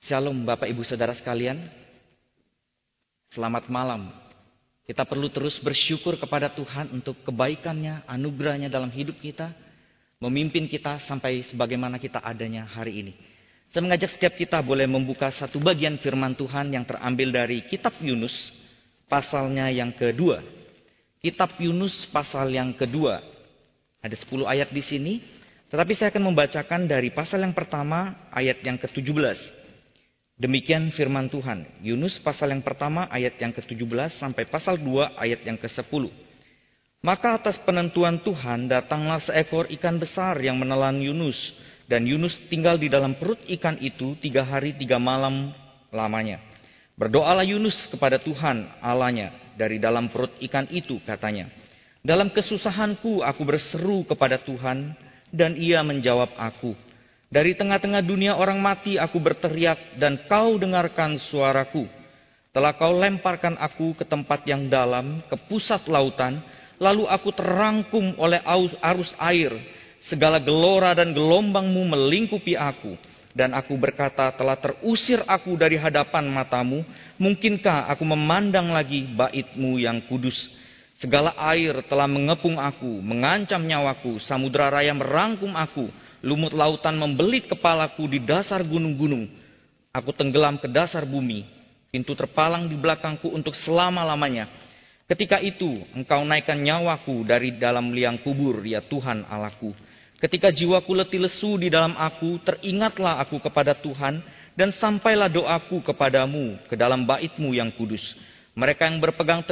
[0.00, 1.60] Shalom Bapak Ibu Saudara sekalian.
[3.36, 4.08] Selamat malam.
[4.88, 9.52] Kita perlu terus bersyukur kepada Tuhan untuk kebaikannya, anugerahnya dalam hidup kita.
[10.16, 13.12] Memimpin kita sampai sebagaimana kita adanya hari ini.
[13.68, 18.32] Saya mengajak setiap kita boleh membuka satu bagian firman Tuhan yang terambil dari kitab Yunus.
[19.04, 20.40] Pasalnya yang kedua.
[21.20, 23.20] Kitab Yunus pasal yang kedua.
[24.00, 25.20] Ada 10 ayat di sini.
[25.68, 29.59] Tetapi saya akan membacakan dari pasal yang pertama ayat yang ke-17.
[30.40, 31.68] Demikian firman Tuhan.
[31.84, 36.08] Yunus pasal yang pertama ayat yang ke-17 sampai pasal 2 ayat yang ke-10.
[37.04, 41.36] Maka atas penentuan Tuhan datanglah seekor ikan besar yang menelan Yunus.
[41.84, 45.52] Dan Yunus tinggal di dalam perut ikan itu tiga hari tiga malam
[45.92, 46.40] lamanya.
[46.96, 51.52] Berdoalah Yunus kepada Tuhan Allahnya dari dalam perut ikan itu katanya.
[52.00, 54.96] Dalam kesusahanku aku berseru kepada Tuhan
[55.28, 56.72] dan ia menjawab aku.
[57.30, 61.86] Dari tengah-tengah dunia orang mati aku berteriak dan kau dengarkan suaraku.
[62.50, 66.42] Telah kau lemparkan aku ke tempat yang dalam, ke pusat lautan,
[66.82, 68.42] lalu aku terangkum oleh
[68.82, 69.54] arus air.
[70.02, 72.98] Segala gelora dan gelombangmu melingkupi aku.
[73.30, 76.82] Dan aku berkata, telah terusir aku dari hadapan matamu.
[77.14, 80.50] Mungkinkah aku memandang lagi baitmu yang kudus?
[80.98, 84.18] Segala air telah mengepung aku, mengancam nyawaku.
[84.18, 89.24] Samudra raya merangkum aku Lumut lautan membelit kepalaku di dasar gunung-gunung.
[89.90, 91.48] Aku tenggelam ke dasar bumi.
[91.90, 94.46] Pintu terpalang di belakangku untuk selama-lamanya.
[95.10, 99.74] Ketika itu engkau naikkan nyawaku dari dalam liang kubur, ya Tuhan Allahku.
[100.22, 104.22] Ketika jiwaku letih lesu di dalam aku, teringatlah aku kepada Tuhan,
[104.54, 108.14] dan sampailah doaku kepadamu ke dalam baitmu yang kudus.
[108.54, 109.42] Mereka yang berpegang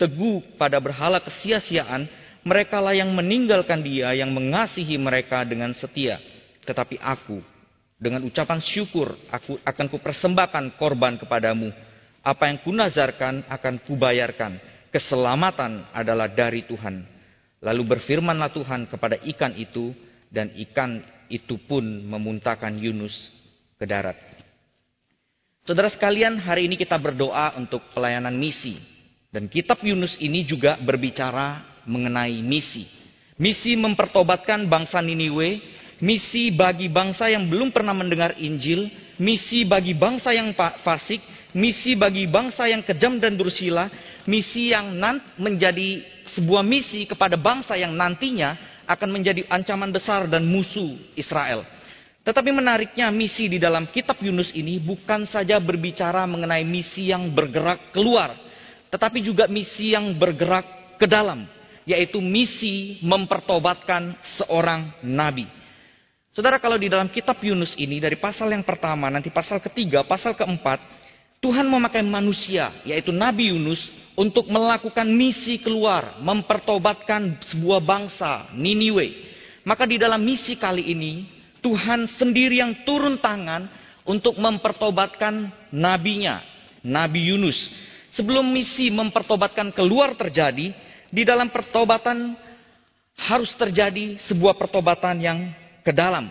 [0.00, 2.08] teguh pada berhala kesia-siaan,
[2.44, 6.20] mereka lah yang meninggalkan dia yang mengasihi mereka dengan setia.
[6.64, 7.40] Tetapi aku,
[7.96, 11.72] dengan ucapan syukur, aku akan kupersembahkan korban kepadamu.
[12.24, 14.60] Apa yang kunazarkan akan kubayarkan.
[14.92, 17.04] Keselamatan adalah dari Tuhan.
[17.64, 19.96] Lalu berfirmanlah Tuhan kepada ikan itu,
[20.28, 21.00] dan ikan
[21.32, 23.32] itu pun memuntahkan Yunus
[23.80, 24.16] ke darat.
[25.64, 28.76] Saudara sekalian, hari ini kita berdoa untuk pelayanan misi.
[29.32, 32.86] Dan kitab Yunus ini juga berbicara mengenai misi.
[33.34, 35.58] Misi mempertobatkan bangsa Niniwe,
[35.98, 38.86] misi bagi bangsa yang belum pernah mendengar Injil,
[39.18, 41.18] misi bagi bangsa yang fasik,
[41.54, 43.90] misi bagi bangsa yang kejam dan dursila,
[44.26, 44.94] misi yang
[45.38, 46.02] menjadi
[46.34, 51.64] sebuah misi kepada bangsa yang nantinya akan menjadi ancaman besar dan musuh Israel.
[52.24, 57.92] Tetapi menariknya misi di dalam kitab Yunus ini bukan saja berbicara mengenai misi yang bergerak
[57.92, 58.32] keluar,
[58.88, 61.44] tetapi juga misi yang bergerak ke dalam
[61.84, 65.48] yaitu misi mempertobatkan seorang nabi.
[66.34, 70.34] Saudara, kalau di dalam kitab Yunus ini, dari pasal yang pertama, nanti pasal ketiga, pasal
[70.34, 70.82] keempat,
[71.38, 73.86] Tuhan memakai manusia, yaitu Nabi Yunus,
[74.18, 79.14] untuk melakukan misi keluar, mempertobatkan sebuah bangsa, Niniwe.
[79.62, 81.28] Maka di dalam misi kali ini,
[81.62, 83.70] Tuhan sendiri yang turun tangan
[84.02, 86.42] untuk mempertobatkan nabinya,
[86.82, 87.70] Nabi Yunus.
[88.18, 90.70] Sebelum misi mempertobatkan keluar terjadi,
[91.14, 92.34] di dalam pertobatan
[93.14, 95.38] harus terjadi sebuah pertobatan yang
[95.86, 96.26] ke dalam.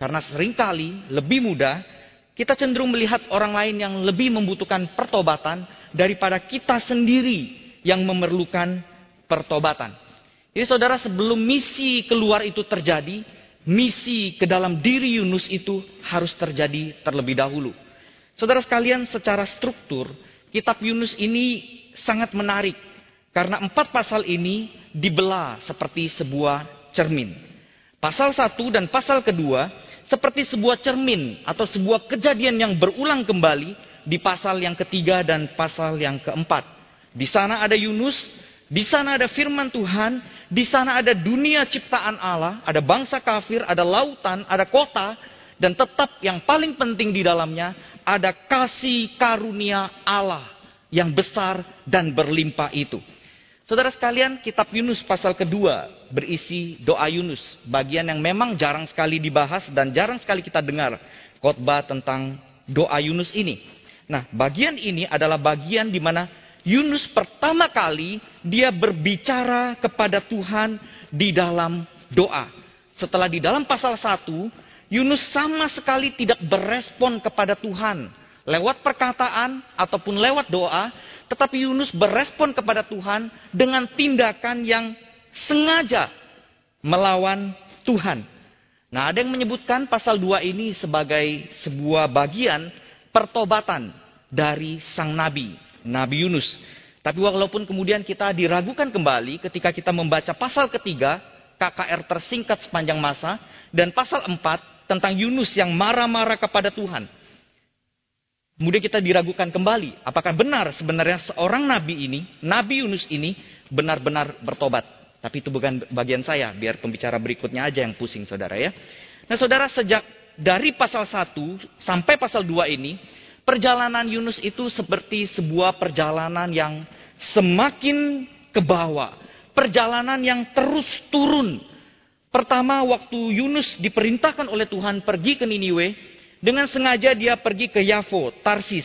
[0.00, 1.84] Karena sering kali lebih mudah
[2.32, 8.80] kita cenderung melihat orang lain yang lebih membutuhkan pertobatan daripada kita sendiri yang memerlukan
[9.28, 9.94] pertobatan.
[10.50, 13.22] Jadi saudara sebelum misi keluar itu terjadi,
[13.68, 17.70] misi ke dalam diri Yunus itu harus terjadi terlebih dahulu.
[18.34, 20.10] Saudara sekalian secara struktur,
[20.50, 21.62] kitab Yunus ini
[21.94, 22.74] sangat menarik
[23.34, 27.34] karena empat pasal ini dibelah seperti sebuah cermin.
[27.98, 29.74] Pasal satu dan pasal kedua
[30.06, 33.74] seperti sebuah cermin atau sebuah kejadian yang berulang kembali
[34.06, 36.62] di pasal yang ketiga dan pasal yang keempat.
[37.10, 38.30] Di sana ada Yunus,
[38.70, 43.82] di sana ada firman Tuhan, di sana ada dunia ciptaan Allah, ada bangsa kafir, ada
[43.82, 45.18] lautan, ada kota,
[45.58, 47.74] dan tetap yang paling penting di dalamnya
[48.04, 50.44] ada kasih karunia Allah
[50.92, 53.00] yang besar dan berlimpah itu.
[53.64, 57.40] Saudara sekalian, kitab Yunus pasal kedua berisi doa Yunus.
[57.64, 61.00] Bagian yang memang jarang sekali dibahas dan jarang sekali kita dengar
[61.40, 62.36] khotbah tentang
[62.68, 63.64] doa Yunus ini.
[64.04, 66.28] Nah, bagian ini adalah bagian di mana
[66.60, 70.76] Yunus pertama kali dia berbicara kepada Tuhan
[71.08, 72.52] di dalam doa.
[73.00, 74.28] Setelah di dalam pasal 1,
[74.92, 78.12] Yunus sama sekali tidak berespon kepada Tuhan
[78.44, 80.92] lewat perkataan ataupun lewat doa,
[81.28, 84.94] tetapi Yunus berespon kepada Tuhan dengan tindakan yang
[85.48, 86.12] sengaja
[86.84, 88.24] melawan Tuhan.
[88.94, 92.70] Nah, ada yang menyebutkan pasal 2 ini sebagai sebuah bagian
[93.10, 93.90] pertobatan
[94.30, 96.54] dari sang nabi, Nabi Yunus.
[97.02, 101.20] Tapi walaupun kemudian kita diragukan kembali ketika kita membaca pasal ketiga,
[101.58, 103.36] KKR tersingkat sepanjang masa,
[103.74, 107.08] dan pasal empat tentang Yunus yang marah-marah kepada Tuhan.
[108.54, 113.34] Kemudian kita diragukan kembali, apakah benar sebenarnya seorang nabi ini, Nabi Yunus ini,
[113.66, 114.86] benar-benar bertobat.
[115.18, 118.70] Tapi itu bukan bagian saya, biar pembicara berikutnya aja yang pusing saudara ya.
[119.26, 120.06] Nah saudara sejak
[120.38, 121.34] dari pasal 1
[121.82, 123.02] sampai pasal 2 ini,
[123.42, 126.86] perjalanan Yunus itu seperti sebuah perjalanan yang
[127.34, 129.18] semakin ke bawah.
[129.50, 131.58] Perjalanan yang terus turun.
[132.30, 136.13] Pertama waktu Yunus diperintahkan oleh Tuhan pergi ke Niniwe,
[136.44, 138.84] dengan sengaja dia pergi ke Yafo, Tarsis.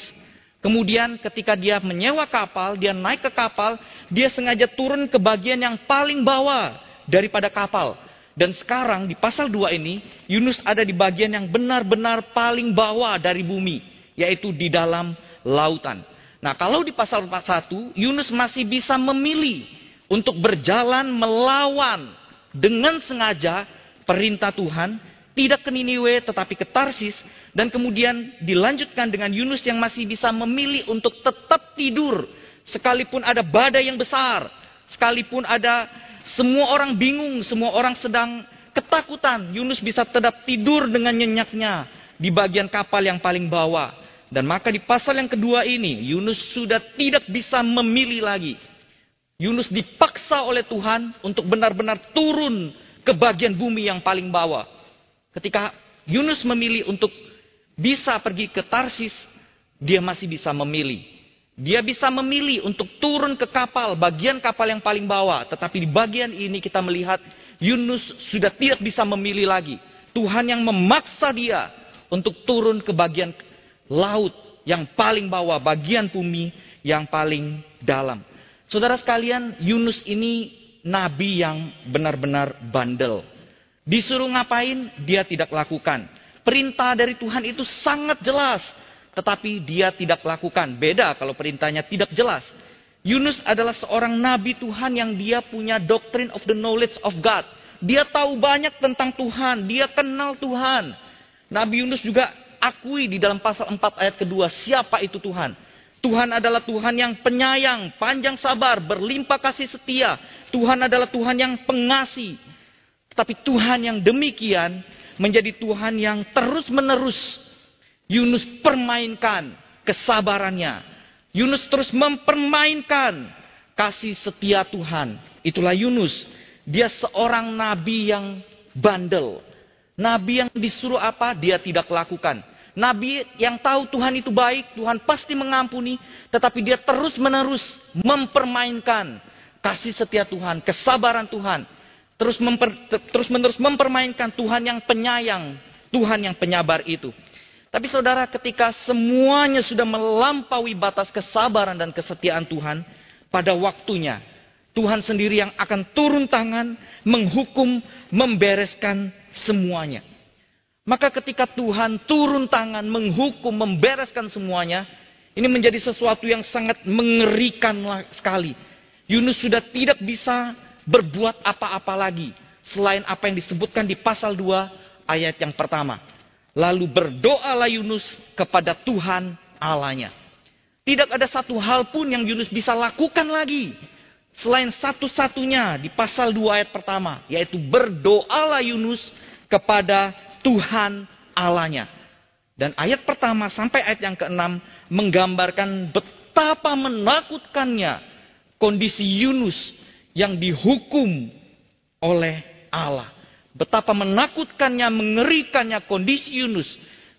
[0.63, 3.75] Kemudian ketika dia menyewa kapal, dia naik ke kapal,
[4.07, 7.99] dia sengaja turun ke bagian yang paling bawah daripada kapal.
[8.31, 9.99] Dan sekarang di pasal 2 ini,
[10.31, 13.83] Yunus ada di bagian yang benar-benar paling bawah dari bumi
[14.15, 16.03] yaitu di dalam lautan.
[16.39, 19.67] Nah, kalau di pasal 41, Yunus masih bisa memilih
[20.11, 22.15] untuk berjalan melawan
[22.55, 23.63] dengan sengaja
[24.03, 24.99] perintah Tuhan,
[25.35, 27.15] tidak ke Niniwe tetapi ke Tarsis,
[27.53, 32.29] dan kemudian dilanjutkan dengan Yunus yang masih bisa memilih untuk tetap tidur,
[32.69, 34.49] sekalipun ada badai yang besar,
[34.89, 35.89] sekalipun ada
[36.37, 41.89] semua orang bingung, semua orang sedang ketakutan, Yunus bisa tetap tidur dengan nyenyaknya
[42.21, 43.97] di bagian kapal yang paling bawah.
[44.29, 48.53] Dan maka di pasal yang kedua ini, Yunus sudah tidak bisa memilih lagi.
[49.41, 52.69] Yunus dipaksa oleh Tuhan untuk benar-benar turun
[53.01, 54.67] ke bagian bumi yang paling bawah.
[55.33, 55.73] Ketika
[56.05, 57.09] Yunus memilih untuk
[57.79, 59.15] bisa pergi ke Tarsis,
[59.79, 61.07] dia masih bisa memilih.
[61.55, 65.47] Dia bisa memilih untuk turun ke kapal, bagian kapal yang paling bawah.
[65.47, 67.23] Tetapi di bagian ini kita melihat
[67.59, 69.79] Yunus sudah tidak bisa memilih lagi.
[70.11, 71.71] Tuhan yang memaksa dia
[72.11, 73.31] untuk turun ke bagian
[73.87, 74.31] laut
[74.67, 76.51] yang paling bawah, bagian bumi
[76.83, 78.23] yang paling dalam.
[78.71, 80.51] Saudara sekalian, Yunus ini
[80.83, 83.23] nabi yang benar-benar bandel.
[83.83, 86.18] Disuruh ngapain, dia tidak lakukan.
[86.41, 88.63] Perintah dari Tuhan itu sangat jelas,
[89.13, 90.71] tetapi dia tidak lakukan.
[90.79, 92.47] Beda kalau perintahnya tidak jelas.
[92.99, 97.47] Yunus adalah seorang nabi Tuhan yang dia punya doctrine of the knowledge of God.
[97.79, 100.91] Dia tahu banyak tentang Tuhan, dia kenal Tuhan.
[101.47, 102.27] Nabi Yunus juga
[102.59, 105.55] akui di dalam pasal 4 ayat kedua siapa itu Tuhan.
[105.99, 110.15] Tuhan adalah Tuhan yang penyayang, panjang sabar, berlimpah kasih setia.
[110.51, 112.39] Tuhan adalah Tuhan yang pengasih.
[113.11, 114.79] Tetapi Tuhan yang demikian
[115.19, 117.43] menjadi Tuhan yang terus-menerus
[118.09, 119.53] Yunus permainkan
[119.85, 120.81] kesabarannya.
[121.29, 123.29] Yunus terus mempermainkan
[123.77, 125.21] kasih setia Tuhan.
[125.45, 126.25] Itulah Yunus.
[126.65, 128.41] Dia seorang nabi yang
[128.73, 129.45] bandel.
[129.93, 132.41] Nabi yang disuruh apa, dia tidak lakukan.
[132.73, 135.99] Nabi yang tahu Tuhan itu baik, Tuhan pasti mengampuni,
[136.31, 137.61] tetapi dia terus-menerus
[137.91, 139.19] mempermainkan
[139.59, 141.67] kasih setia Tuhan, kesabaran Tuhan.
[142.19, 142.75] Terus memper,
[143.15, 145.55] terus menerus mempermainkan Tuhan yang penyayang,
[145.87, 147.15] Tuhan yang penyabar itu.
[147.71, 152.83] Tapi saudara, ketika semuanya sudah melampaui batas kesabaran dan kesetiaan Tuhan,
[153.31, 154.19] pada waktunya
[154.75, 156.75] Tuhan sendiri yang akan turun tangan,
[157.07, 157.79] menghukum,
[158.11, 160.03] membereskan semuanya.
[160.83, 164.89] Maka ketika Tuhan turun tangan, menghukum, membereskan semuanya,
[165.37, 167.79] ini menjadi sesuatu yang sangat mengerikan
[168.11, 168.57] sekali.
[169.05, 170.57] Yunus sudah tidak bisa
[170.89, 172.33] berbuat apa-apa lagi.
[172.73, 176.01] Selain apa yang disebutkan di pasal 2 ayat yang pertama.
[176.57, 178.03] Lalu berdoalah Yunus
[178.33, 180.09] kepada Tuhan Allahnya.
[180.81, 183.77] Tidak ada satu hal pun yang Yunus bisa lakukan lagi.
[184.33, 187.21] Selain satu-satunya di pasal 2 ayat pertama.
[187.29, 189.01] Yaitu berdoalah Yunus
[189.45, 191.05] kepada Tuhan
[191.37, 191.85] Allahnya.
[192.59, 194.59] Dan ayat pertama sampai ayat yang keenam
[194.91, 198.03] menggambarkan betapa menakutkannya
[198.59, 199.55] kondisi Yunus
[200.13, 201.29] yang dihukum
[202.01, 203.11] oleh Allah.
[203.53, 206.69] Betapa menakutkannya, mengerikannya kondisi Yunus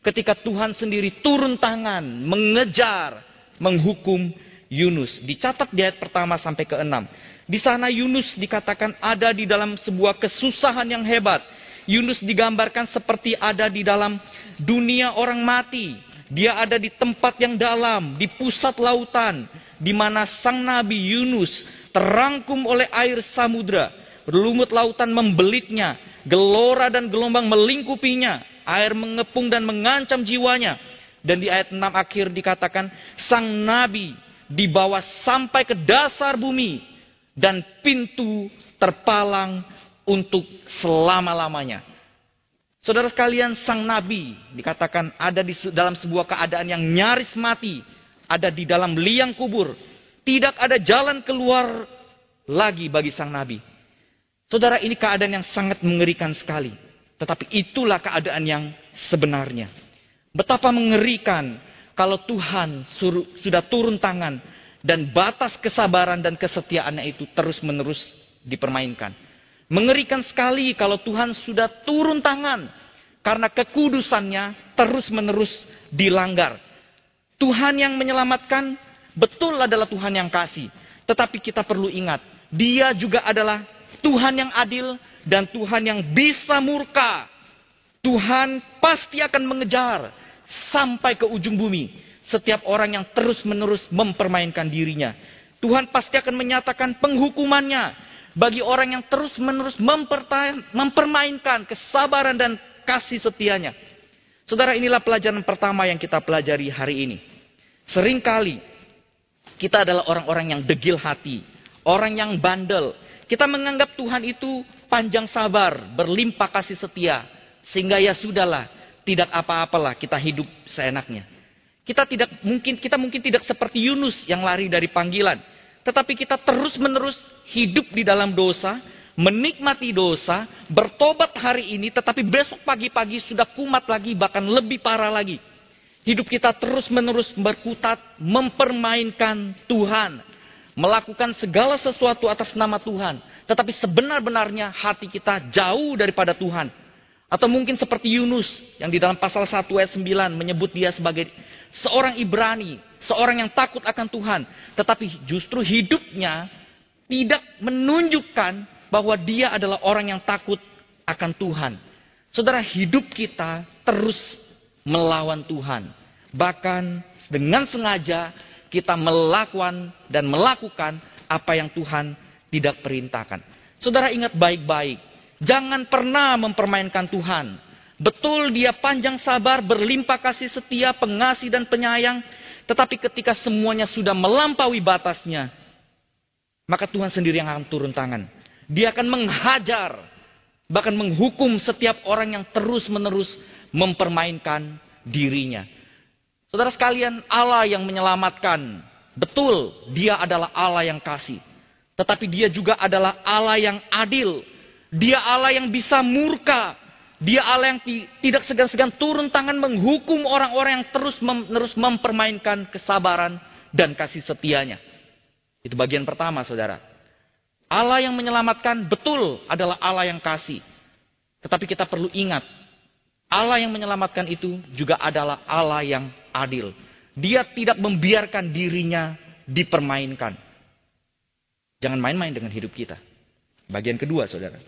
[0.01, 3.21] ketika Tuhan sendiri turun tangan, mengejar,
[3.61, 4.33] menghukum
[4.71, 5.21] Yunus.
[5.21, 7.05] Dicatat di ayat pertama sampai ke enam.
[7.51, 11.43] Di sana Yunus dikatakan ada di dalam sebuah kesusahan yang hebat
[11.91, 14.23] Yunus digambarkan seperti ada di dalam
[14.63, 15.99] dunia orang mati.
[16.31, 19.51] Dia ada di tempat yang dalam, di pusat lautan,
[19.83, 23.93] di mana sang nabi Yunus terangkum oleh air samudra.
[24.31, 30.79] Lumut lautan membelitnya, gelora dan gelombang melingkupinya, air mengepung dan mengancam jiwanya.
[31.21, 32.89] Dan di ayat 6 akhir dikatakan,
[33.29, 34.17] sang nabi
[34.49, 36.81] dibawa sampai ke dasar bumi
[37.37, 38.49] dan pintu
[38.81, 39.63] terpalang
[40.09, 40.43] untuk
[40.81, 41.85] selama-lamanya.
[42.81, 47.85] Saudara sekalian, sang nabi dikatakan ada di dalam sebuah keadaan yang nyaris mati,
[48.25, 49.77] ada di dalam liang kubur.
[50.25, 51.89] Tidak ada jalan keluar
[52.45, 53.59] lagi bagi sang nabi.
[54.51, 56.75] Saudara, ini keadaan yang sangat mengerikan sekali.
[57.21, 58.65] Tetapi itulah keadaan yang
[59.09, 59.71] sebenarnya.
[60.33, 61.61] Betapa mengerikan
[61.95, 64.41] kalau Tuhan suruh, sudah turun tangan
[64.81, 68.01] dan batas kesabaran dan kesetiaannya itu terus-menerus
[68.41, 69.13] dipermainkan.
[69.71, 72.73] Mengerikan sekali kalau Tuhan sudah turun tangan
[73.21, 75.53] karena kekudusannya terus-menerus
[75.93, 76.59] dilanggar.
[77.37, 78.75] Tuhan yang menyelamatkan
[79.15, 80.71] betul adalah Tuhan yang kasih.
[81.07, 83.67] Tetapi kita perlu ingat, dia juga adalah
[83.99, 84.95] Tuhan yang adil
[85.27, 87.27] dan Tuhan yang bisa murka.
[88.01, 90.09] Tuhan pasti akan mengejar
[90.73, 91.93] sampai ke ujung bumi
[92.25, 95.13] setiap orang yang terus-menerus mempermainkan dirinya.
[95.61, 97.93] Tuhan pasti akan menyatakan penghukumannya
[98.33, 99.77] bagi orang yang terus-menerus
[100.73, 102.57] mempermainkan kesabaran dan
[102.89, 103.77] kasih setianya.
[104.49, 107.19] Saudara, inilah pelajaran pertama yang kita pelajari hari ini.
[107.91, 108.70] Seringkali
[109.61, 111.45] kita adalah orang-orang yang degil hati,
[111.85, 112.97] orang yang bandel.
[113.29, 117.29] Kita menganggap Tuhan itu panjang sabar, berlimpah kasih setia,
[117.61, 118.73] sehingga ya sudahlah,
[119.05, 121.29] tidak apa-apalah kita hidup seenaknya.
[121.85, 125.37] Kita tidak mungkin kita mungkin tidak seperti Yunus yang lari dari panggilan.
[125.85, 127.21] Tetapi kita terus-menerus
[127.53, 128.81] hidup di dalam dosa,
[129.17, 135.50] menikmati dosa, bertobat hari ini, tetapi besok pagi-pagi sudah kumat lagi, bahkan lebih parah lagi.
[136.01, 140.25] Hidup kita terus-menerus berkutat, mempermainkan Tuhan,
[140.73, 146.73] melakukan segala sesuatu atas nama Tuhan, tetapi sebenar-benarnya hati kita jauh daripada Tuhan.
[147.31, 148.49] Atau mungkin seperti Yunus
[148.81, 151.31] yang di dalam pasal 1 ayat 9 menyebut dia sebagai
[151.71, 154.41] seorang Ibrani, seorang yang takut akan Tuhan,
[154.75, 156.51] tetapi justru hidupnya
[157.07, 160.59] tidak menunjukkan bahwa dia adalah orang yang takut
[161.07, 161.73] akan Tuhan.
[162.35, 164.19] Saudara, hidup kita terus
[164.85, 165.93] melawan Tuhan.
[166.31, 166.83] Bahkan
[167.29, 168.33] dengan sengaja
[168.71, 172.15] kita melakukan dan melakukan apa yang Tuhan
[172.51, 173.43] tidak perintahkan.
[173.81, 174.99] Saudara ingat baik-baik,
[175.43, 177.59] jangan pernah mempermainkan Tuhan.
[178.01, 182.25] Betul dia panjang sabar, berlimpah kasih setia, pengasih dan penyayang,
[182.65, 185.53] tetapi ketika semuanya sudah melampaui batasnya,
[186.65, 188.25] maka Tuhan sendiri yang akan turun tangan.
[188.71, 190.01] Dia akan menghajar,
[190.71, 193.37] bahkan menghukum setiap orang yang terus-menerus
[193.71, 195.67] mempermainkan dirinya.
[196.51, 198.83] Saudara sekalian, Allah yang menyelamatkan,
[199.15, 201.39] betul dia adalah Allah yang kasih.
[201.95, 204.43] Tetapi dia juga adalah Allah yang adil.
[204.91, 206.75] Dia Allah yang bisa murka
[207.21, 207.81] dia Allah yang
[208.25, 213.37] tidak segan-segan turun tangan menghukum orang-orang yang terus-menerus mempermainkan kesabaran
[213.77, 214.81] dan kasih setianya.
[215.61, 216.81] Itu bagian pertama, saudara.
[217.69, 220.65] Allah yang menyelamatkan betul adalah Allah yang kasih.
[221.45, 222.41] Tetapi kita perlu ingat,
[223.31, 226.75] Allah yang menyelamatkan itu juga adalah Allah yang adil.
[227.15, 229.15] Dia tidak membiarkan dirinya
[229.47, 230.35] dipermainkan.
[231.79, 232.99] Jangan main-main dengan hidup kita.
[233.71, 234.59] Bagian kedua, saudara.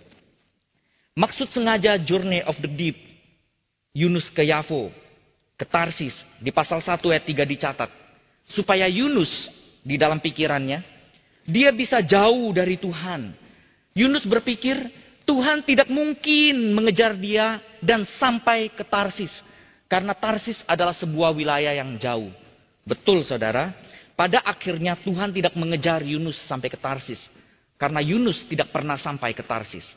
[1.19, 2.97] Maksud sengaja journey of the deep.
[3.92, 4.88] Yunus ke Yavo,
[5.61, 7.90] ke Tarsis, di pasal 1 ayat 3 dicatat.
[8.49, 9.52] Supaya Yunus
[9.85, 10.81] di dalam pikirannya,
[11.45, 13.37] dia bisa jauh dari Tuhan.
[13.92, 14.81] Yunus berpikir,
[15.32, 19.32] Tuhan tidak mungkin mengejar dia dan sampai ke Tarsis.
[19.88, 22.28] Karena Tarsis adalah sebuah wilayah yang jauh.
[22.84, 23.72] Betul saudara,
[24.12, 27.16] pada akhirnya Tuhan tidak mengejar Yunus sampai ke Tarsis.
[27.80, 29.88] Karena Yunus tidak pernah sampai ke Tarsis.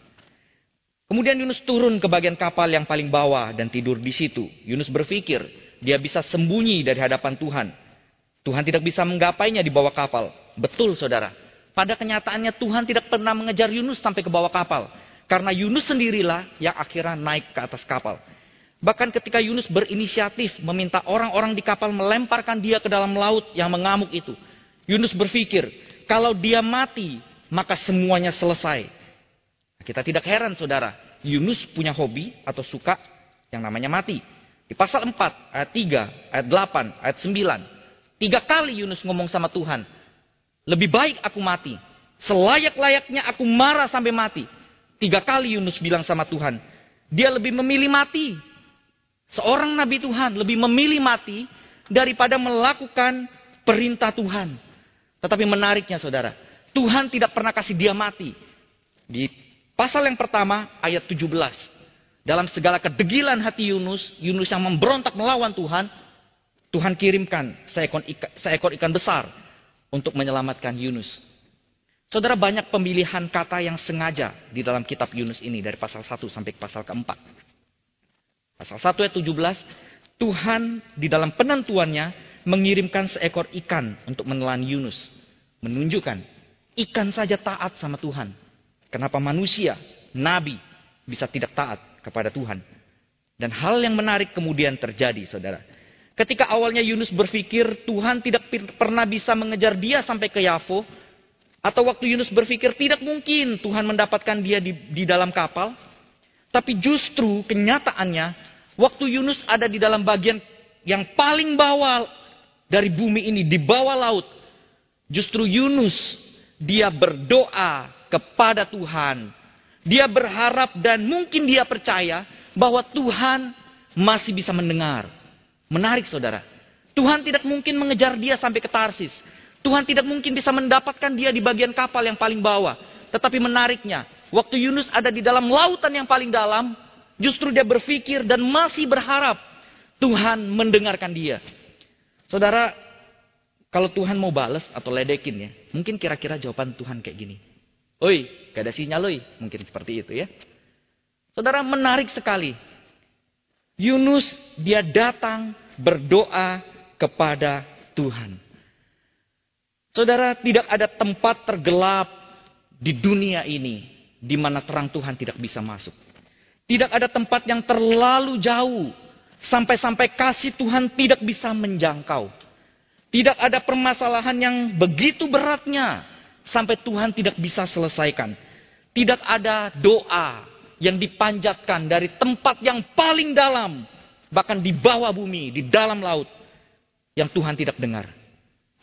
[1.11, 4.47] Kemudian Yunus turun ke bagian kapal yang paling bawah dan tidur di situ.
[4.63, 5.43] Yunus berpikir
[5.83, 7.67] dia bisa sembunyi dari hadapan Tuhan.
[8.47, 10.31] Tuhan tidak bisa menggapainya di bawah kapal.
[10.55, 11.35] Betul saudara.
[11.75, 14.87] Pada kenyataannya Tuhan tidak pernah mengejar Yunus sampai ke bawah kapal.
[15.25, 18.21] Karena Yunus sendirilah yang akhirnya naik ke atas kapal.
[18.77, 24.13] Bahkan ketika Yunus berinisiatif meminta orang-orang di kapal melemparkan dia ke dalam laut yang mengamuk
[24.13, 24.37] itu.
[24.85, 25.65] Yunus berpikir,
[26.05, 27.17] kalau dia mati,
[27.49, 28.85] maka semuanya selesai.
[29.81, 30.93] Kita tidak heran saudara,
[31.25, 33.01] Yunus punya hobi atau suka
[33.49, 34.21] yang namanya mati.
[34.65, 35.13] Di pasal 4,
[35.53, 38.21] ayat 3, ayat 8, ayat 9.
[38.21, 39.85] Tiga kali Yunus ngomong sama Tuhan.
[40.65, 41.77] Lebih baik aku mati.
[42.21, 44.45] Selayak-layaknya aku marah sampai mati.
[45.01, 46.59] Tiga kali Yunus bilang sama Tuhan.
[47.11, 48.35] Dia lebih memilih mati.
[49.33, 51.49] Seorang nabi Tuhan lebih memilih mati
[51.89, 53.25] daripada melakukan
[53.65, 54.55] perintah Tuhan.
[55.19, 56.37] Tetapi menariknya saudara,
[56.71, 58.31] Tuhan tidak pernah kasih dia mati.
[59.05, 61.27] Di Pasal yang pertama ayat 17.
[62.23, 65.91] Dalam segala kedegilan hati Yunus, Yunus yang memberontak melawan Tuhan,
[66.71, 67.53] Tuhan kirimkan
[68.39, 69.27] seekor ikan, besar
[69.91, 71.19] untuk menyelamatkan Yunus.
[72.05, 76.53] Saudara banyak pemilihan kata yang sengaja di dalam kitab Yunus ini dari pasal 1 sampai
[76.53, 77.17] pasal keempat.
[78.55, 82.13] Pasal 1 ayat 17, Tuhan di dalam penentuannya
[82.45, 85.09] mengirimkan seekor ikan untuk menelan Yunus.
[85.65, 86.21] Menunjukkan
[86.87, 88.31] ikan saja taat sama Tuhan.
[88.93, 89.75] Kenapa manusia,
[90.13, 90.55] nabi,
[91.03, 92.61] bisa tidak taat kepada Tuhan.
[93.35, 95.59] Dan hal yang menarik kemudian terjadi, saudara.
[96.15, 98.47] Ketika awalnya Yunus berpikir Tuhan tidak
[98.79, 100.87] pernah bisa mengejar dia sampai ke Yafo,
[101.65, 105.73] atau waktu Yunus berpikir tidak mungkin Tuhan mendapatkan dia di, di dalam kapal,
[106.53, 108.37] tapi justru kenyataannya
[108.77, 110.37] waktu Yunus ada di dalam bagian
[110.85, 112.05] yang paling bawah
[112.69, 114.29] dari bumi ini, di bawah laut,
[115.09, 116.21] justru Yunus
[116.61, 119.33] dia berdoa kepada Tuhan.
[119.81, 123.53] Dia berharap dan mungkin dia percaya bahwa Tuhan
[123.97, 125.09] masih bisa mendengar.
[125.65, 126.45] Menarik saudara.
[126.93, 129.13] Tuhan tidak mungkin mengejar dia sampai ke Tarsis.
[129.65, 132.77] Tuhan tidak mungkin bisa mendapatkan dia di bagian kapal yang paling bawah.
[133.09, 136.77] Tetapi menariknya, waktu Yunus ada di dalam lautan yang paling dalam,
[137.17, 139.41] justru dia berpikir dan masih berharap
[139.97, 141.41] Tuhan mendengarkan dia.
[142.29, 142.77] Saudara,
[143.73, 147.41] kalau Tuhan mau balas atau ledekin ya, mungkin kira-kira jawaban Tuhan kayak gini.
[148.05, 149.17] Oi, gak ada sinyal oi.
[149.41, 150.29] Mungkin seperti itu ya.
[151.33, 152.53] Saudara menarik sekali.
[153.81, 154.29] Yunus
[154.61, 156.61] dia datang berdoa
[157.01, 157.65] kepada
[157.97, 158.44] Tuhan.
[159.95, 162.11] Saudara, tidak ada tempat tergelap
[162.75, 163.87] di dunia ini
[164.19, 165.95] di mana terang Tuhan tidak bisa masuk.
[166.67, 168.91] Tidak ada tempat yang terlalu jauh
[169.47, 172.27] sampai-sampai kasih Tuhan tidak bisa menjangkau.
[173.07, 176.03] Tidak ada permasalahan yang begitu beratnya
[176.43, 178.35] sampai Tuhan tidak bisa selesaikan.
[178.91, 180.43] Tidak ada doa
[180.83, 183.87] yang dipanjatkan dari tempat yang paling dalam
[184.27, 186.27] bahkan di bawah bumi, di dalam laut,
[187.15, 188.11] yang Tuhan tidak dengar.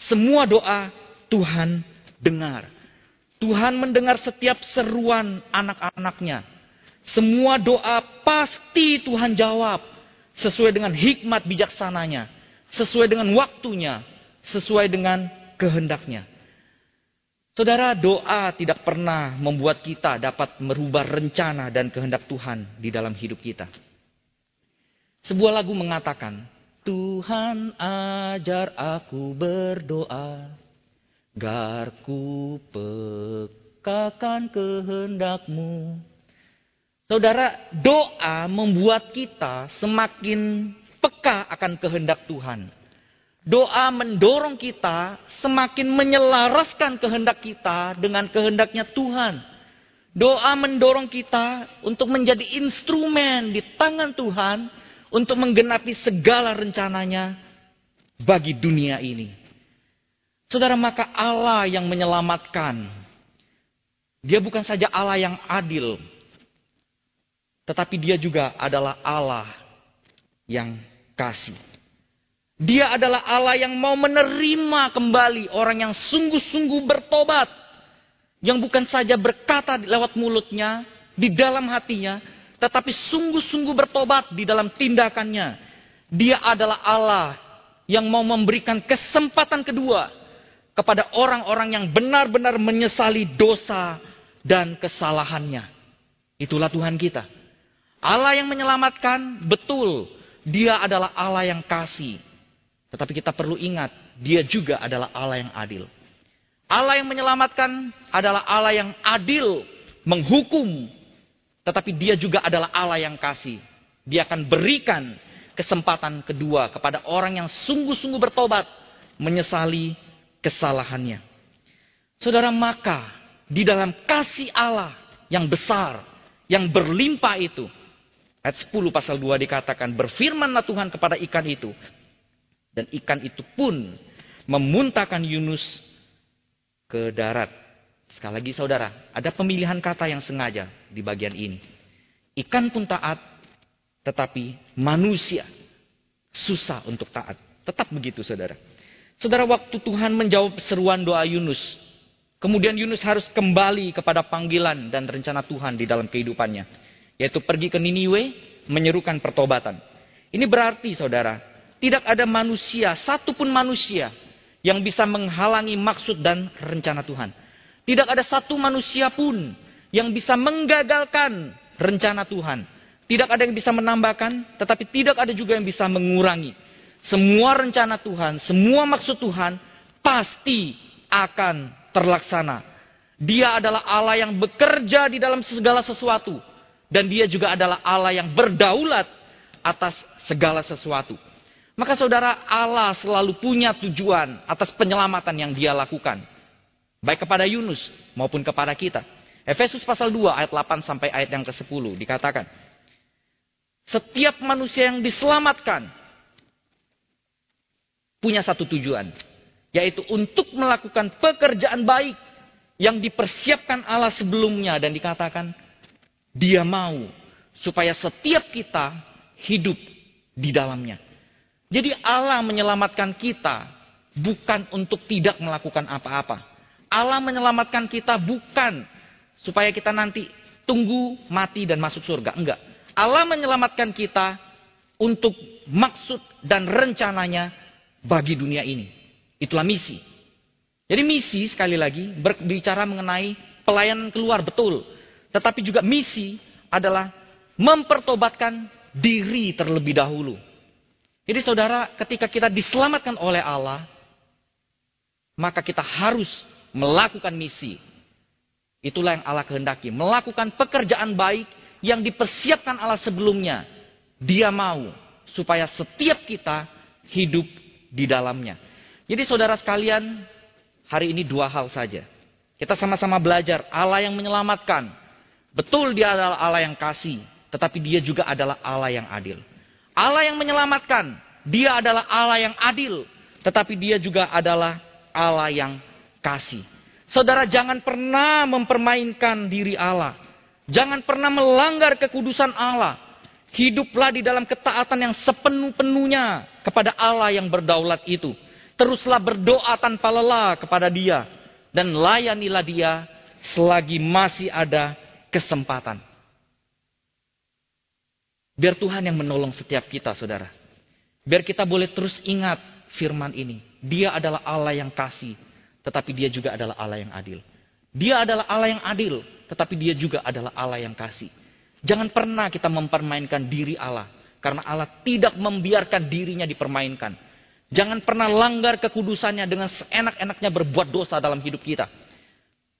[0.08, 1.01] Semua doa
[1.32, 1.80] Tuhan
[2.20, 2.68] dengar.
[3.40, 6.44] Tuhan mendengar setiap seruan anak-anaknya.
[7.08, 9.82] Semua doa pasti Tuhan jawab
[10.36, 12.28] sesuai dengan hikmat bijaksananya,
[12.70, 14.04] sesuai dengan waktunya,
[14.46, 15.26] sesuai dengan
[15.58, 16.28] kehendaknya.
[17.52, 23.42] Saudara, doa tidak pernah membuat kita dapat merubah rencana dan kehendak Tuhan di dalam hidup
[23.42, 23.68] kita.
[25.26, 26.48] Sebuah lagu mengatakan,
[26.82, 30.61] Tuhan ajar aku berdoa,
[31.32, 36.00] garku pekakan kehendakmu.
[37.08, 42.72] Saudara, doa membuat kita semakin peka akan kehendak Tuhan.
[43.42, 49.42] Doa mendorong kita semakin menyelaraskan kehendak kita dengan kehendaknya Tuhan.
[50.14, 54.70] Doa mendorong kita untuk menjadi instrumen di tangan Tuhan
[55.10, 57.34] untuk menggenapi segala rencananya
[58.22, 59.41] bagi dunia ini.
[60.52, 62.84] Saudara, maka Allah yang menyelamatkan,
[64.20, 65.96] dia bukan saja Allah yang adil,
[67.64, 69.48] tetapi dia juga adalah Allah
[70.44, 70.76] yang
[71.16, 71.56] kasih.
[72.60, 77.48] Dia adalah Allah yang mau menerima kembali orang yang sungguh-sungguh bertobat.
[78.44, 80.84] Yang bukan saja berkata lewat mulutnya,
[81.16, 82.20] di dalam hatinya,
[82.60, 85.56] tetapi sungguh-sungguh bertobat di dalam tindakannya.
[86.12, 87.40] Dia adalah Allah
[87.88, 90.21] yang mau memberikan kesempatan kedua
[90.72, 94.00] kepada orang-orang yang benar-benar menyesali dosa
[94.40, 95.68] dan kesalahannya.
[96.40, 97.28] Itulah Tuhan kita.
[98.02, 100.10] Allah yang menyelamatkan, betul,
[100.42, 102.18] Dia adalah Allah yang kasih.
[102.90, 105.84] Tetapi kita perlu ingat, Dia juga adalah Allah yang adil.
[106.66, 109.62] Allah yang menyelamatkan adalah Allah yang adil,
[110.02, 110.88] menghukum
[111.62, 113.62] tetapi dia juga adalah Allah yang kasih.
[114.02, 115.14] Dia akan berikan
[115.54, 118.66] kesempatan kedua kepada orang yang sungguh-sungguh bertobat.
[119.22, 119.94] Menyesali
[120.42, 121.22] kesalahannya.
[122.18, 123.08] Saudara, maka
[123.46, 124.92] di dalam kasih Allah
[125.32, 126.04] yang besar,
[126.50, 127.66] yang berlimpah itu.
[128.42, 131.70] Ayat 10 pasal 2 dikatakan, berfirmanlah Tuhan kepada ikan itu.
[132.74, 133.94] Dan ikan itu pun
[134.50, 135.62] memuntahkan Yunus
[136.90, 137.48] ke darat.
[138.12, 141.56] Sekali lagi saudara, ada pemilihan kata yang sengaja di bagian ini.
[142.36, 143.16] Ikan pun taat,
[144.04, 145.46] tetapi manusia
[146.32, 147.38] susah untuk taat.
[147.62, 148.58] Tetap begitu saudara.
[149.22, 151.78] Saudara, waktu Tuhan menjawab seruan doa Yunus,
[152.42, 156.66] kemudian Yunus harus kembali kepada panggilan dan rencana Tuhan di dalam kehidupannya.
[157.22, 158.34] Yaitu pergi ke Niniwe,
[158.66, 159.78] menyerukan pertobatan.
[160.34, 161.38] Ini berarti saudara,
[161.78, 164.10] tidak ada manusia, satupun manusia
[164.58, 167.30] yang bisa menghalangi maksud dan rencana Tuhan.
[167.86, 169.54] Tidak ada satu manusia pun
[169.94, 172.66] yang bisa menggagalkan rencana Tuhan.
[173.06, 176.58] Tidak ada yang bisa menambahkan, tetapi tidak ada juga yang bisa mengurangi.
[177.02, 179.58] Semua rencana Tuhan, semua maksud Tuhan
[179.98, 180.78] pasti
[181.10, 182.62] akan terlaksana.
[183.18, 186.38] Dia adalah Allah yang bekerja di dalam segala sesuatu.
[186.92, 189.08] Dan dia juga adalah Allah yang berdaulat
[189.64, 189.96] atas
[190.28, 191.16] segala sesuatu.
[191.72, 196.20] Maka saudara Allah selalu punya tujuan atas penyelamatan yang dia lakukan.
[197.00, 199.02] Baik kepada Yunus maupun kepada kita.
[199.42, 202.44] Efesus pasal 2 ayat 8 sampai ayat yang ke-10 dikatakan.
[203.88, 205.90] Setiap manusia yang diselamatkan
[208.22, 209.10] punya satu tujuan,
[209.74, 212.14] yaitu untuk melakukan pekerjaan baik
[212.78, 215.50] yang dipersiapkan Allah sebelumnya dan dikatakan
[216.30, 217.10] dia mau
[217.58, 218.94] supaya setiap kita
[219.42, 219.76] hidup
[220.32, 220.96] di dalamnya.
[221.72, 223.68] Jadi Allah menyelamatkan kita
[224.16, 226.44] bukan untuk tidak melakukan apa-apa.
[226.92, 228.84] Allah menyelamatkan kita bukan
[229.40, 230.28] supaya kita nanti
[230.68, 232.36] tunggu mati dan masuk surga.
[232.36, 232.60] Enggak.
[232.92, 234.36] Allah menyelamatkan kita
[235.00, 235.32] untuk
[235.64, 237.61] maksud dan rencananya
[238.02, 238.90] bagi dunia ini.
[239.38, 239.98] Itulah misi.
[240.90, 243.32] Jadi misi sekali lagi berbicara mengenai
[243.64, 244.84] pelayanan keluar betul.
[245.32, 246.36] Tetapi juga misi
[246.68, 247.08] adalah
[247.56, 250.36] mempertobatkan diri terlebih dahulu.
[251.24, 253.88] Jadi saudara ketika kita diselamatkan oleh Allah.
[255.32, 256.28] Maka kita harus
[256.76, 257.80] melakukan misi.
[258.84, 259.88] Itulah yang Allah kehendaki.
[259.88, 261.48] Melakukan pekerjaan baik
[261.80, 263.64] yang dipersiapkan Allah sebelumnya.
[264.20, 264.92] Dia mau
[265.32, 266.68] supaya setiap kita
[267.08, 267.48] hidup
[267.92, 268.56] di dalamnya.
[269.04, 270.24] Jadi saudara sekalian,
[270.88, 272.08] hari ini dua hal saja.
[272.56, 274.88] Kita sama-sama belajar Allah yang menyelamatkan.
[275.52, 277.20] Betul dia adalah Allah yang kasih,
[277.52, 279.36] tetapi dia juga adalah Allah yang adil.
[279.92, 281.12] Allah yang menyelamatkan,
[281.44, 283.04] dia adalah Allah yang adil,
[283.44, 284.80] tetapi dia juga adalah
[285.12, 285.72] Allah yang
[286.24, 286.64] kasih.
[287.10, 290.16] Saudara jangan pernah mempermainkan diri Allah.
[290.70, 292.96] Jangan pernah melanggar kekudusan Allah.
[293.52, 298.32] Hiduplah di dalam ketaatan yang sepenuh-penuhnya kepada Allah yang berdaulat itu.
[298.80, 301.28] Teruslah berdoa tanpa lelah kepada dia.
[301.68, 303.04] Dan layanilah dia
[303.52, 304.96] selagi masih ada
[305.28, 306.00] kesempatan.
[308.56, 310.48] Biar Tuhan yang menolong setiap kita, saudara.
[311.24, 312.60] Biar kita boleh terus ingat
[312.96, 313.60] firman ini.
[313.80, 315.36] Dia adalah Allah yang kasih,
[315.84, 317.40] tetapi dia juga adalah Allah yang adil.
[317.92, 319.14] Dia adalah Allah yang adil,
[319.48, 321.28] tetapi dia juga adalah Allah yang kasih.
[321.82, 324.06] Jangan pernah kita mempermainkan diri Allah.
[324.42, 327.14] Karena Allah tidak membiarkan dirinya dipermainkan.
[327.70, 331.86] Jangan pernah langgar kekudusannya dengan seenak-enaknya berbuat dosa dalam hidup kita.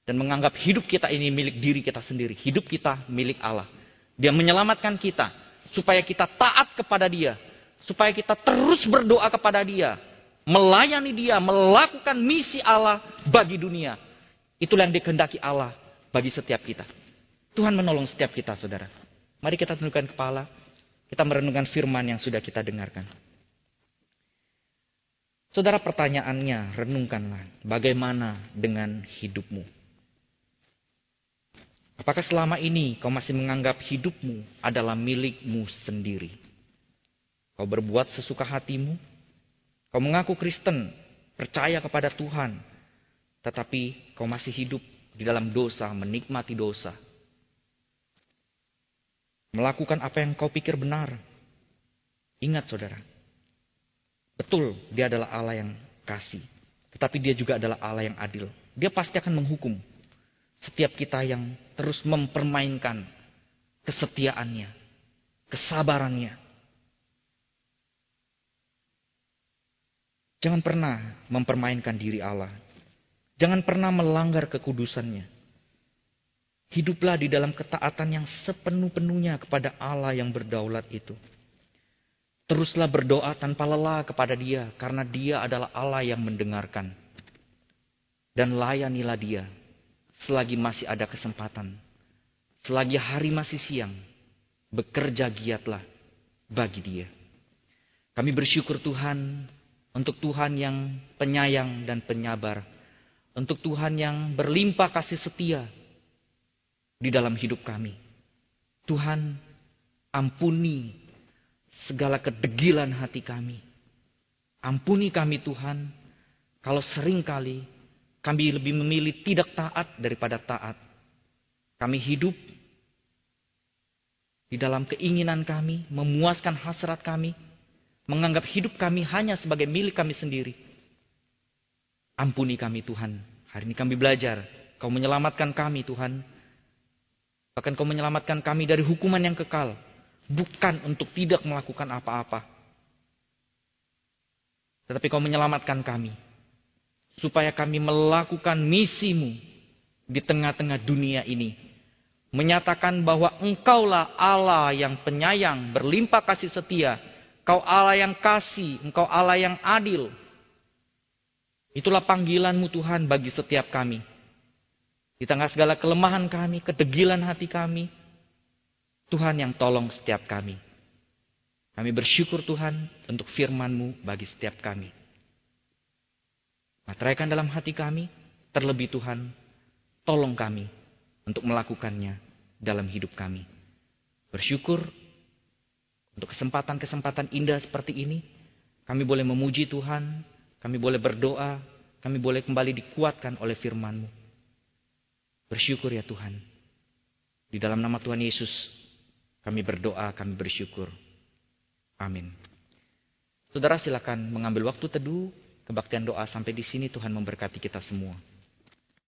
[0.02, 2.34] Dan menganggap hidup kita ini milik diri kita sendiri.
[2.34, 3.66] Hidup kita milik Allah.
[4.18, 5.30] Dia menyelamatkan kita.
[5.70, 7.38] Supaya kita taat kepada dia.
[7.86, 9.98] Supaya kita terus berdoa kepada dia.
[10.42, 11.38] Melayani dia.
[11.38, 13.98] Melakukan misi Allah bagi dunia.
[14.58, 15.74] Itulah yang dikehendaki Allah
[16.10, 17.01] bagi setiap kita.
[17.52, 18.88] Tuhan menolong setiap kita, saudara.
[19.44, 20.48] Mari kita tundukkan kepala.
[21.12, 23.04] Kita merenungkan firman yang sudah kita dengarkan.
[25.52, 27.44] Saudara pertanyaannya, renungkanlah.
[27.60, 29.60] Bagaimana dengan hidupmu?
[32.00, 36.32] Apakah selama ini kau masih menganggap hidupmu adalah milikmu sendiri?
[37.52, 38.96] Kau berbuat sesuka hatimu?
[39.92, 40.88] Kau mengaku Kristen,
[41.36, 42.56] percaya kepada Tuhan,
[43.44, 44.80] tetapi kau masih hidup
[45.12, 46.96] di dalam dosa, menikmati dosa.
[49.52, 51.12] Melakukan apa yang kau pikir benar.
[52.42, 52.98] Ingat saudara,
[54.34, 55.70] betul dia adalah Allah yang
[56.02, 56.42] kasih.
[56.92, 58.50] Tetapi dia juga adalah Allah yang adil.
[58.74, 59.76] Dia pasti akan menghukum
[60.60, 63.06] setiap kita yang terus mempermainkan
[63.86, 64.68] kesetiaannya,
[65.48, 66.32] kesabarannya.
[70.42, 72.50] Jangan pernah mempermainkan diri Allah.
[73.38, 75.31] Jangan pernah melanggar kekudusannya.
[76.72, 81.12] Hiduplah di dalam ketaatan yang sepenuh-penuhnya kepada Allah yang berdaulat itu.
[82.48, 86.96] Teruslah berdoa tanpa lelah kepada dia, karena dia adalah Allah yang mendengarkan.
[88.32, 89.44] Dan layanilah dia
[90.24, 91.76] selagi masih ada kesempatan.
[92.64, 93.92] Selagi hari masih siang,
[94.72, 95.84] bekerja giatlah
[96.48, 97.06] bagi dia.
[98.16, 99.44] Kami bersyukur Tuhan
[99.92, 100.76] untuk Tuhan yang
[101.20, 102.64] penyayang dan penyabar
[103.32, 105.64] untuk Tuhan yang berlimpah kasih setia
[107.02, 107.98] di dalam hidup kami.
[108.86, 109.34] Tuhan,
[110.14, 110.94] ampuni
[111.90, 113.58] segala kedegilan hati kami.
[114.62, 115.90] Ampuni kami Tuhan,
[116.62, 117.66] kalau sering kali
[118.22, 120.78] kami lebih memilih tidak taat daripada taat.
[121.82, 122.34] Kami hidup
[124.46, 127.34] di dalam keinginan kami, memuaskan hasrat kami,
[128.06, 130.54] menganggap hidup kami hanya sebagai milik kami sendiri
[132.22, 133.18] Ampuni kami Tuhan.
[133.50, 134.44] Hari ini kami belajar.
[134.76, 136.20] Kau menyelamatkan kami Tuhan.
[137.52, 139.76] Bahkan kau menyelamatkan kami dari hukuman yang kekal.
[140.28, 142.44] Bukan untuk tidak melakukan apa-apa.
[144.88, 146.16] Tetapi kau menyelamatkan kami.
[147.20, 149.36] Supaya kami melakukan misimu
[150.08, 151.72] di tengah-tengah dunia ini.
[152.32, 156.96] menyatakan bahwa engkaulah Allah yang penyayang, berlimpah kasih setia,
[157.44, 160.08] engkau Allah yang kasih, engkau Allah yang adil.
[161.76, 164.00] Itulah panggilanmu Tuhan bagi setiap kami.
[165.22, 167.86] Di tengah segala kelemahan kami, kedegilan hati kami,
[169.06, 170.58] Tuhan yang tolong setiap kami.
[171.78, 174.90] Kami bersyukur Tuhan untuk firman-Mu bagi setiap kami.
[176.90, 178.10] Materaikan dalam hati kami,
[178.50, 179.30] terlebih Tuhan,
[180.02, 180.66] tolong kami
[181.22, 182.18] untuk melakukannya
[182.58, 183.46] dalam hidup kami.
[184.34, 184.82] Bersyukur
[186.18, 188.26] untuk kesempatan-kesempatan indah seperti ini,
[188.82, 190.26] kami boleh memuji Tuhan,
[190.58, 191.62] kami boleh berdoa,
[192.02, 194.21] kami boleh kembali dikuatkan oleh firman-Mu.
[195.52, 196.40] Bersyukur ya Tuhan.
[197.52, 198.48] Di dalam nama Tuhan Yesus,
[199.44, 200.88] kami berdoa, kami bersyukur.
[202.00, 202.32] Amin.
[203.52, 205.28] Saudara silakan mengambil waktu teduh,
[205.68, 208.16] kebaktian doa sampai di sini Tuhan memberkati kita semua.